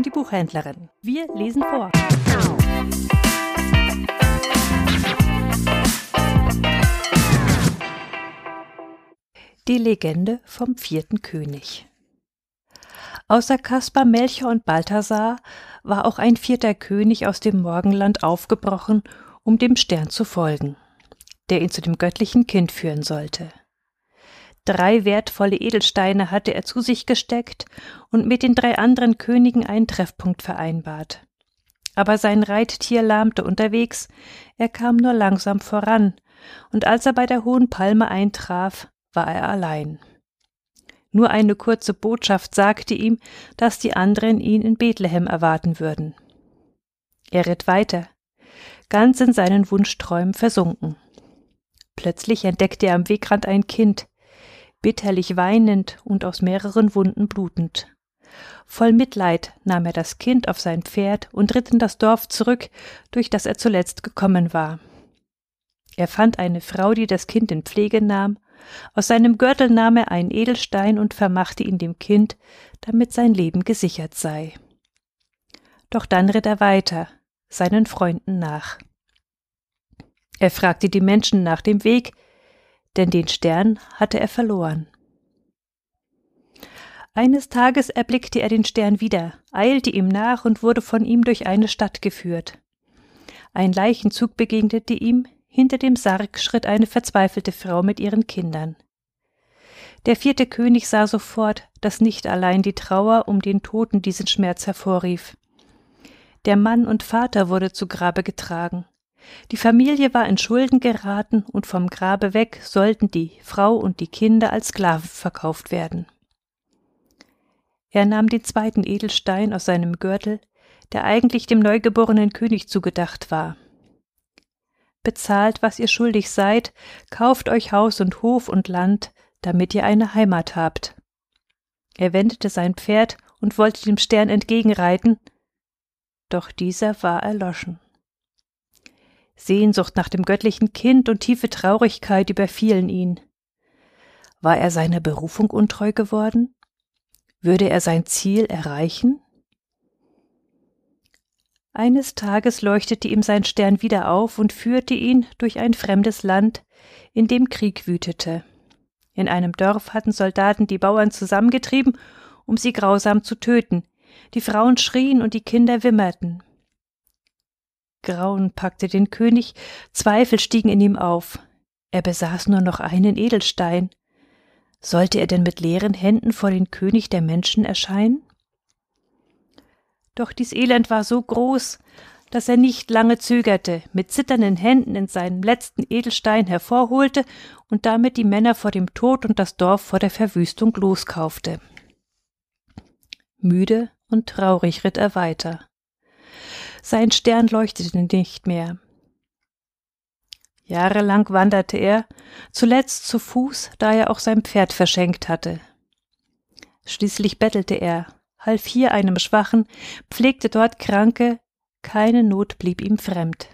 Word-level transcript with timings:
Buchhändlerin. 0.00 0.88
Wir 1.02 1.26
lesen 1.34 1.62
vor. 1.62 1.90
Die 9.68 9.78
Legende 9.78 10.40
vom 10.44 10.76
vierten 10.76 11.20
König. 11.20 11.86
Außer 13.28 13.58
Kaspar, 13.58 14.04
Melchior 14.06 14.50
und 14.50 14.64
Balthasar 14.64 15.36
war 15.82 16.06
auch 16.06 16.18
ein 16.18 16.36
vierter 16.36 16.74
König 16.74 17.26
aus 17.26 17.40
dem 17.40 17.60
Morgenland 17.60 18.22
aufgebrochen, 18.22 19.02
um 19.42 19.58
dem 19.58 19.76
Stern 19.76 20.08
zu 20.08 20.24
folgen, 20.24 20.76
der 21.50 21.60
ihn 21.60 21.70
zu 21.70 21.82
dem 21.82 21.98
göttlichen 21.98 22.46
Kind 22.46 22.72
führen 22.72 23.02
sollte. 23.02 23.52
Drei 24.64 25.04
wertvolle 25.04 25.56
Edelsteine 25.56 26.30
hatte 26.30 26.54
er 26.54 26.62
zu 26.62 26.80
sich 26.80 27.06
gesteckt 27.06 27.64
und 28.10 28.26
mit 28.26 28.42
den 28.42 28.54
drei 28.54 28.78
anderen 28.78 29.18
Königen 29.18 29.66
einen 29.66 29.88
Treffpunkt 29.88 30.42
vereinbart. 30.42 31.26
Aber 31.94 32.16
sein 32.16 32.42
Reittier 32.42 33.02
lahmte 33.02 33.44
unterwegs, 33.44 34.08
er 34.56 34.68
kam 34.68 34.96
nur 34.96 35.12
langsam 35.12 35.60
voran, 35.60 36.14
und 36.70 36.86
als 36.86 37.06
er 37.06 37.12
bei 37.12 37.26
der 37.26 37.44
hohen 37.44 37.70
Palme 37.70 38.08
eintraf, 38.08 38.88
war 39.12 39.26
er 39.26 39.48
allein. 39.48 39.98
Nur 41.10 41.30
eine 41.30 41.54
kurze 41.54 41.92
Botschaft 41.92 42.54
sagte 42.54 42.94
ihm, 42.94 43.18
dass 43.56 43.78
die 43.78 43.94
anderen 43.94 44.40
ihn 44.40 44.62
in 44.62 44.76
Bethlehem 44.76 45.26
erwarten 45.26 45.78
würden. 45.78 46.14
Er 47.30 47.46
ritt 47.46 47.66
weiter, 47.66 48.08
ganz 48.88 49.20
in 49.20 49.32
seinen 49.32 49.70
Wunschträumen 49.70 50.34
versunken. 50.34 50.96
Plötzlich 51.96 52.44
entdeckte 52.44 52.86
er 52.86 52.94
am 52.94 53.08
Wegrand 53.08 53.46
ein 53.46 53.66
Kind, 53.66 54.06
bitterlich 54.82 55.36
weinend 55.36 55.98
und 56.04 56.24
aus 56.24 56.42
mehreren 56.42 56.94
Wunden 56.94 57.28
blutend. 57.28 57.88
Voll 58.66 58.92
Mitleid 58.92 59.52
nahm 59.64 59.86
er 59.86 59.92
das 59.92 60.18
Kind 60.18 60.48
auf 60.48 60.58
sein 60.58 60.82
Pferd 60.82 61.28
und 61.32 61.54
ritt 61.54 61.70
in 61.70 61.78
das 61.78 61.98
Dorf 61.98 62.28
zurück, 62.28 62.70
durch 63.10 63.30
das 63.30 63.46
er 63.46 63.56
zuletzt 63.56 64.02
gekommen 64.02 64.52
war. 64.52 64.78
Er 65.96 66.08
fand 66.08 66.38
eine 66.38 66.60
Frau, 66.60 66.94
die 66.94 67.06
das 67.06 67.26
Kind 67.26 67.52
in 67.52 67.62
Pflege 67.62 68.02
nahm, 68.02 68.38
aus 68.94 69.08
seinem 69.08 69.38
Gürtel 69.38 69.68
nahm 69.70 69.96
er 69.96 70.10
einen 70.10 70.30
Edelstein 70.30 70.98
und 70.98 71.14
vermachte 71.14 71.62
ihn 71.62 71.78
dem 71.78 71.98
Kind, 71.98 72.36
damit 72.80 73.12
sein 73.12 73.34
Leben 73.34 73.64
gesichert 73.64 74.14
sei. 74.14 74.54
Doch 75.90 76.06
dann 76.06 76.30
ritt 76.30 76.46
er 76.46 76.60
weiter, 76.60 77.08
seinen 77.48 77.86
Freunden 77.86 78.38
nach. 78.38 78.78
Er 80.38 80.50
fragte 80.50 80.88
die 80.88 81.00
Menschen 81.00 81.42
nach 81.42 81.60
dem 81.60 81.84
Weg, 81.84 82.12
denn 82.96 83.10
den 83.10 83.28
Stern 83.28 83.78
hatte 83.94 84.20
er 84.20 84.28
verloren. 84.28 84.86
Eines 87.14 87.48
Tages 87.50 87.90
erblickte 87.90 88.40
er 88.40 88.48
den 88.48 88.64
Stern 88.64 89.00
wieder, 89.00 89.34
eilte 89.50 89.90
ihm 89.90 90.08
nach 90.08 90.44
und 90.44 90.62
wurde 90.62 90.80
von 90.80 91.04
ihm 91.04 91.24
durch 91.24 91.46
eine 91.46 91.68
Stadt 91.68 92.00
geführt. 92.00 92.58
Ein 93.52 93.72
Leichenzug 93.72 94.36
begegnete 94.36 94.94
ihm, 94.94 95.26
hinter 95.46 95.76
dem 95.76 95.96
Sarg 95.96 96.38
schritt 96.38 96.64
eine 96.64 96.86
verzweifelte 96.86 97.52
Frau 97.52 97.82
mit 97.82 98.00
ihren 98.00 98.26
Kindern. 98.26 98.76
Der 100.06 100.16
vierte 100.16 100.46
König 100.46 100.88
sah 100.88 101.06
sofort, 101.06 101.68
dass 101.82 102.00
nicht 102.00 102.26
allein 102.26 102.62
die 102.62 102.72
Trauer 102.72 103.28
um 103.28 103.42
den 103.42 103.62
Toten 103.62 104.00
diesen 104.00 104.26
Schmerz 104.26 104.66
hervorrief. 104.66 105.36
Der 106.46 106.56
Mann 106.56 106.86
und 106.86 107.02
Vater 107.02 107.48
wurde 107.50 107.72
zu 107.72 107.86
Grabe 107.86 108.22
getragen. 108.22 108.86
Die 109.50 109.56
Familie 109.56 110.14
war 110.14 110.26
in 110.28 110.38
Schulden 110.38 110.80
geraten 110.80 111.44
und 111.52 111.66
vom 111.66 111.88
Grabe 111.88 112.34
weg 112.34 112.60
sollten 112.62 113.10
die 113.10 113.32
Frau 113.42 113.76
und 113.76 114.00
die 114.00 114.06
Kinder 114.06 114.52
als 114.52 114.68
Sklaven 114.68 115.08
verkauft 115.08 115.70
werden. 115.70 116.06
Er 117.90 118.06
nahm 118.06 118.28
den 118.28 118.42
zweiten 118.44 118.84
Edelstein 118.86 119.52
aus 119.52 119.66
seinem 119.66 119.98
Gürtel, 119.98 120.40
der 120.92 121.04
eigentlich 121.04 121.46
dem 121.46 121.60
neugeborenen 121.60 122.32
König 122.32 122.68
zugedacht 122.68 123.30
war. 123.30 123.56
Bezahlt, 125.02 125.62
was 125.62 125.78
ihr 125.78 125.88
schuldig 125.88 126.30
seid, 126.30 126.72
kauft 127.10 127.48
euch 127.48 127.72
Haus 127.72 128.00
und 128.00 128.22
Hof 128.22 128.48
und 128.48 128.68
Land, 128.68 129.12
damit 129.40 129.74
ihr 129.74 129.84
eine 129.84 130.14
Heimat 130.14 130.56
habt. 130.56 130.94
Er 131.96 132.12
wendete 132.12 132.48
sein 132.48 132.74
Pferd 132.74 133.16
und 133.40 133.58
wollte 133.58 133.84
dem 133.84 133.98
Stern 133.98 134.28
entgegenreiten, 134.28 135.18
doch 136.28 136.50
dieser 136.50 137.02
war 137.02 137.22
erloschen. 137.22 137.78
Sehnsucht 139.46 139.96
nach 139.96 140.08
dem 140.08 140.22
göttlichen 140.22 140.72
Kind 140.72 141.08
und 141.08 141.20
tiefe 141.20 141.50
Traurigkeit 141.50 142.30
überfielen 142.30 142.88
ihn. 142.88 143.20
War 144.40 144.56
er 144.56 144.70
seiner 144.70 145.00
Berufung 145.00 145.50
untreu 145.50 145.92
geworden? 145.92 146.54
Würde 147.40 147.68
er 147.68 147.80
sein 147.80 148.06
Ziel 148.06 148.44
erreichen? 148.46 149.20
Eines 151.72 152.14
Tages 152.14 152.60
leuchtete 152.60 153.08
ihm 153.08 153.22
sein 153.22 153.44
Stern 153.44 153.80
wieder 153.80 154.10
auf 154.10 154.38
und 154.38 154.52
führte 154.52 154.94
ihn 154.94 155.26
durch 155.38 155.58
ein 155.58 155.74
fremdes 155.74 156.22
Land, 156.22 156.64
in 157.12 157.28
dem 157.28 157.48
Krieg 157.48 157.86
wütete. 157.86 158.44
In 159.14 159.28
einem 159.28 159.52
Dorf 159.52 159.94
hatten 159.94 160.12
Soldaten 160.12 160.66
die 160.66 160.78
Bauern 160.78 161.10
zusammengetrieben, 161.10 161.98
um 162.46 162.56
sie 162.56 162.72
grausam 162.72 163.22
zu 163.22 163.36
töten. 163.36 163.84
Die 164.34 164.40
Frauen 164.40 164.76
schrien 164.76 165.22
und 165.22 165.34
die 165.34 165.40
Kinder 165.40 165.82
wimmerten. 165.82 166.42
Grauen 168.02 168.52
packte 168.52 168.88
den 168.88 169.10
König, 169.10 169.54
Zweifel 169.92 170.38
stiegen 170.38 170.68
in 170.68 170.80
ihm 170.80 170.96
auf. 170.96 171.38
Er 171.90 172.02
besaß 172.02 172.48
nur 172.48 172.60
noch 172.60 172.80
einen 172.80 173.16
Edelstein. 173.16 173.90
Sollte 174.80 175.20
er 175.20 175.26
denn 175.26 175.44
mit 175.44 175.60
leeren 175.60 175.94
Händen 175.94 176.32
vor 176.32 176.50
den 176.50 176.70
König 176.70 177.08
der 177.08 177.22
Menschen 177.22 177.64
erscheinen? 177.64 178.22
Doch 180.14 180.32
dies 180.32 180.52
Elend 180.52 180.90
war 180.90 181.04
so 181.04 181.22
groß, 181.22 181.78
dass 182.30 182.48
er 182.48 182.56
nicht 182.56 182.90
lange 182.90 183.18
zögerte, 183.18 183.82
mit 183.92 184.10
zitternden 184.10 184.56
Händen 184.56 184.96
in 184.96 185.06
seinen 185.06 185.42
letzten 185.42 185.84
Edelstein 185.88 186.46
hervorholte 186.46 187.24
und 187.68 187.86
damit 187.86 188.16
die 188.16 188.24
Männer 188.24 188.54
vor 188.54 188.70
dem 188.70 188.92
Tod 188.94 189.26
und 189.26 189.38
das 189.38 189.56
Dorf 189.56 189.82
vor 189.82 189.98
der 189.98 190.10
Verwüstung 190.10 190.74
loskaufte. 190.74 191.60
Müde 193.38 193.90
und 194.08 194.28
traurig 194.28 194.82
ritt 194.82 194.96
er 194.96 195.14
weiter. 195.14 195.60
Sein 196.84 197.12
Stern 197.12 197.46
leuchtete 197.46 197.96
nicht 197.96 198.48
mehr. 198.48 198.76
Jahrelang 200.64 201.28
wanderte 201.30 201.76
er, 201.76 202.06
zuletzt 202.50 203.06
zu 203.06 203.20
Fuß, 203.20 203.70
da 203.78 203.92
er 203.92 204.10
auch 204.10 204.18
sein 204.18 204.42
Pferd 204.42 204.72
verschenkt 204.72 205.28
hatte. 205.28 205.60
Schließlich 206.84 207.38
bettelte 207.38 207.76
er, 207.76 208.06
half 208.38 208.66
hier 208.66 208.92
einem 208.92 209.18
Schwachen, 209.18 209.66
pflegte 210.10 210.48
dort 210.48 210.80
Kranke, 210.80 211.38
keine 211.82 212.24
Not 212.24 212.58
blieb 212.58 212.80
ihm 212.80 212.98
fremd. 212.98 213.48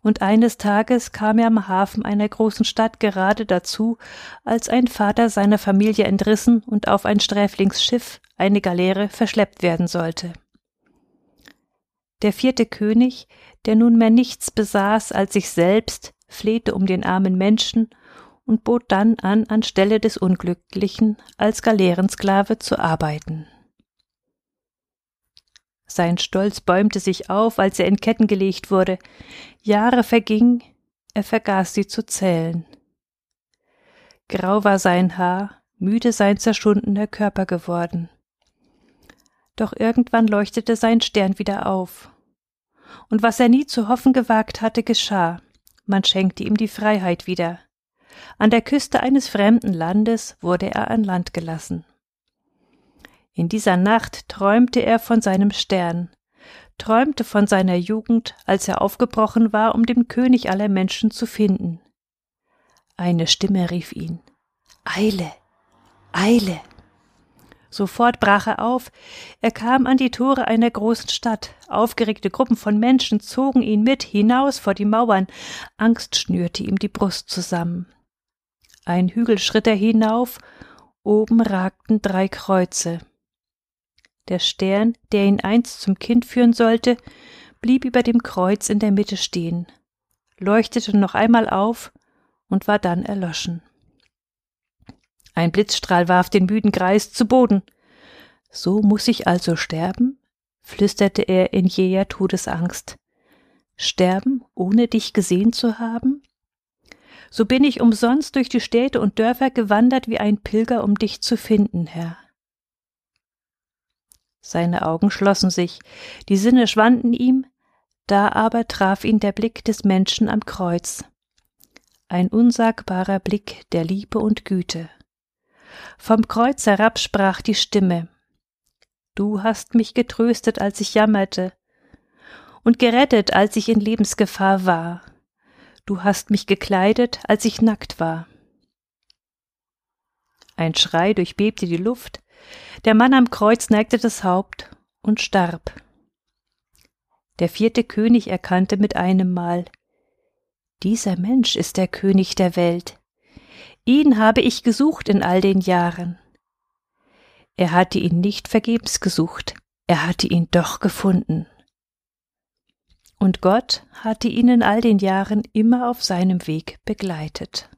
Und 0.00 0.22
eines 0.22 0.56
Tages 0.56 1.12
kam 1.12 1.38
er 1.38 1.48
am 1.48 1.68
Hafen 1.68 2.04
einer 2.04 2.28
großen 2.28 2.64
Stadt 2.64 2.98
gerade 2.98 3.44
dazu, 3.44 3.98
als 4.42 4.70
ein 4.70 4.86
Vater 4.86 5.28
seiner 5.28 5.58
Familie 5.58 6.04
entrissen 6.04 6.62
und 6.62 6.88
auf 6.88 7.04
ein 7.04 7.20
Sträflingsschiff, 7.20 8.20
eine 8.36 8.60
Galeere, 8.62 9.08
verschleppt 9.08 9.62
werden 9.62 9.86
sollte. 9.86 10.32
Der 12.22 12.32
vierte 12.32 12.66
König, 12.66 13.28
der 13.66 13.76
nunmehr 13.76 14.10
nichts 14.10 14.50
besaß 14.50 15.12
als 15.12 15.32
sich 15.32 15.50
selbst, 15.50 16.12
flehte 16.28 16.74
um 16.74 16.86
den 16.86 17.04
armen 17.04 17.36
Menschen 17.36 17.90
und 18.44 18.64
bot 18.64 18.84
dann 18.88 19.18
an, 19.18 19.44
anstelle 19.44 20.00
des 20.00 20.16
Unglücklichen 20.16 21.16
als 21.36 21.62
Galeerensklave 21.62 22.58
zu 22.58 22.78
arbeiten. 22.78 23.46
Sein 25.86 26.18
Stolz 26.18 26.60
bäumte 26.60 26.98
sich 26.98 27.30
auf, 27.30 27.58
als 27.58 27.78
er 27.78 27.86
in 27.86 27.96
Ketten 27.96 28.26
gelegt 28.26 28.70
wurde. 28.70 28.98
Jahre 29.62 30.02
vergingen, 30.02 30.62
er 31.14 31.22
vergaß 31.22 31.74
sie 31.74 31.86
zu 31.86 32.04
zählen. 32.04 32.66
Grau 34.28 34.64
war 34.64 34.78
sein 34.78 35.18
Haar, 35.18 35.62
müde 35.78 36.12
sein 36.12 36.38
zerschundener 36.38 37.06
Körper 37.06 37.46
geworden. 37.46 38.08
Doch 39.56 39.72
irgendwann 39.76 40.26
leuchtete 40.26 40.76
sein 40.76 41.00
Stern 41.00 41.38
wieder 41.38 41.66
auf. 41.66 42.10
Und 43.08 43.22
was 43.22 43.40
er 43.40 43.48
nie 43.48 43.66
zu 43.66 43.88
hoffen 43.88 44.12
gewagt 44.12 44.60
hatte, 44.60 44.82
geschah. 44.82 45.40
Man 45.86 46.04
schenkte 46.04 46.44
ihm 46.44 46.56
die 46.56 46.68
Freiheit 46.68 47.26
wieder. 47.26 47.60
An 48.38 48.50
der 48.50 48.62
Küste 48.62 49.00
eines 49.00 49.28
fremden 49.28 49.72
Landes 49.72 50.36
wurde 50.40 50.70
er 50.72 50.90
an 50.90 51.04
Land 51.04 51.34
gelassen. 51.34 51.84
In 53.32 53.48
dieser 53.48 53.76
Nacht 53.76 54.28
träumte 54.28 54.80
er 54.80 54.98
von 54.98 55.20
seinem 55.20 55.50
Stern, 55.50 56.10
träumte 56.78 57.24
von 57.24 57.46
seiner 57.46 57.74
Jugend, 57.74 58.34
als 58.46 58.68
er 58.68 58.80
aufgebrochen 58.80 59.52
war, 59.52 59.74
um 59.74 59.84
den 59.84 60.06
König 60.08 60.50
aller 60.50 60.68
Menschen 60.68 61.10
zu 61.10 61.26
finden. 61.26 61.80
Eine 62.96 63.26
Stimme 63.26 63.70
rief 63.70 63.92
ihn 63.92 64.20
Eile, 64.84 65.32
Eile. 66.12 66.60
Sofort 67.74 68.20
brach 68.20 68.46
er 68.46 68.60
auf, 68.60 68.92
er 69.40 69.50
kam 69.50 69.88
an 69.88 69.96
die 69.96 70.12
Tore 70.12 70.46
einer 70.46 70.70
großen 70.70 71.08
Stadt, 71.08 71.50
aufgeregte 71.66 72.30
Gruppen 72.30 72.56
von 72.56 72.78
Menschen 72.78 73.18
zogen 73.18 73.62
ihn 73.62 73.82
mit 73.82 74.04
hinaus 74.04 74.60
vor 74.60 74.74
die 74.74 74.84
Mauern, 74.84 75.26
Angst 75.76 76.14
schnürte 76.14 76.62
ihm 76.62 76.78
die 76.78 76.86
Brust 76.86 77.30
zusammen. 77.30 77.86
Ein 78.84 79.08
Hügel 79.08 79.40
schritt 79.40 79.66
er 79.66 79.74
hinauf, 79.74 80.38
oben 81.02 81.40
ragten 81.40 82.00
drei 82.00 82.28
Kreuze. 82.28 83.00
Der 84.28 84.38
Stern, 84.38 84.96
der 85.10 85.24
ihn 85.24 85.40
einst 85.40 85.80
zum 85.80 85.98
Kind 85.98 86.24
führen 86.24 86.52
sollte, 86.52 86.96
blieb 87.60 87.84
über 87.84 88.04
dem 88.04 88.22
Kreuz 88.22 88.68
in 88.68 88.78
der 88.78 88.92
Mitte 88.92 89.16
stehen, 89.16 89.66
leuchtete 90.38 90.96
noch 90.96 91.14
einmal 91.14 91.48
auf 91.48 91.92
und 92.48 92.68
war 92.68 92.78
dann 92.78 93.04
erloschen. 93.04 93.62
Ein 95.34 95.50
Blitzstrahl 95.52 96.08
warf 96.08 96.30
den 96.30 96.46
müden 96.46 96.72
Greis 96.72 97.12
zu 97.12 97.26
Boden. 97.26 97.62
So 98.50 98.80
muss 98.80 99.08
ich 99.08 99.26
also 99.26 99.56
sterben? 99.56 100.18
flüsterte 100.62 101.22
er 101.22 101.52
in 101.52 101.66
jäher 101.66 102.08
Todesangst. 102.08 102.96
Sterben, 103.76 104.44
ohne 104.54 104.88
dich 104.88 105.12
gesehen 105.12 105.52
zu 105.52 105.78
haben? 105.78 106.22
So 107.30 107.44
bin 107.44 107.64
ich 107.64 107.80
umsonst 107.80 108.36
durch 108.36 108.48
die 108.48 108.60
Städte 108.60 109.00
und 109.00 109.18
Dörfer 109.18 109.50
gewandert 109.50 110.08
wie 110.08 110.20
ein 110.20 110.40
Pilger, 110.40 110.84
um 110.84 110.94
dich 110.94 111.20
zu 111.20 111.36
finden, 111.36 111.86
Herr. 111.86 112.16
Seine 114.40 114.86
Augen 114.86 115.10
schlossen 115.10 115.50
sich, 115.50 115.80
die 116.28 116.36
Sinne 116.36 116.68
schwanden 116.68 117.12
ihm, 117.12 117.44
da 118.06 118.28
aber 118.30 118.68
traf 118.68 119.04
ihn 119.04 119.18
der 119.18 119.32
Blick 119.32 119.64
des 119.64 119.84
Menschen 119.84 120.28
am 120.28 120.40
Kreuz. 120.40 121.04
Ein 122.08 122.28
unsagbarer 122.28 123.18
Blick 123.18 123.64
der 123.72 123.84
Liebe 123.84 124.18
und 124.18 124.44
Güte. 124.44 124.88
Vom 125.98 126.28
Kreuz 126.28 126.66
herab 126.66 126.98
sprach 126.98 127.40
die 127.40 127.54
Stimme. 127.54 128.08
Du 129.14 129.42
hast 129.42 129.74
mich 129.74 129.94
getröstet, 129.94 130.60
als 130.60 130.80
ich 130.80 130.94
jammerte, 130.94 131.52
und 132.64 132.78
gerettet, 132.78 133.32
als 133.34 133.56
ich 133.56 133.68
in 133.68 133.80
Lebensgefahr 133.80 134.66
war. 134.66 135.02
Du 135.86 136.02
hast 136.02 136.30
mich 136.30 136.46
gekleidet, 136.46 137.20
als 137.28 137.44
ich 137.44 137.60
nackt 137.60 138.00
war. 138.00 138.26
Ein 140.56 140.74
Schrei 140.74 141.14
durchbebte 141.14 141.66
die 141.66 141.76
Luft, 141.76 142.22
der 142.84 142.94
Mann 142.94 143.14
am 143.14 143.30
Kreuz 143.30 143.70
neigte 143.70 143.98
das 143.98 144.24
Haupt 144.24 144.70
und 145.02 145.20
starb. 145.20 145.72
Der 147.38 147.48
vierte 147.48 147.84
König 147.84 148.28
erkannte 148.28 148.76
mit 148.76 148.96
einem 148.96 149.32
Mal 149.32 149.64
Dieser 150.82 151.18
Mensch 151.18 151.56
ist 151.56 151.76
der 151.76 151.88
König 151.88 152.34
der 152.34 152.56
Welt. 152.56 153.00
Ihn 153.86 154.18
habe 154.18 154.40
ich 154.40 154.62
gesucht 154.62 155.08
in 155.10 155.22
all 155.22 155.40
den 155.42 155.60
Jahren. 155.60 156.18
Er 157.56 157.72
hatte 157.72 157.98
ihn 157.98 158.20
nicht 158.20 158.48
vergebens 158.48 159.00
gesucht, 159.00 159.54
er 159.86 160.06
hatte 160.06 160.26
ihn 160.26 160.48
doch 160.50 160.80
gefunden. 160.80 161.46
Und 163.18 163.42
Gott 163.42 163.84
hatte 163.92 164.28
ihn 164.28 164.48
in 164.48 164.62
all 164.62 164.80
den 164.80 164.98
Jahren 164.98 165.42
immer 165.52 165.90
auf 165.90 166.02
seinem 166.02 166.46
Weg 166.46 166.78
begleitet. 166.84 167.68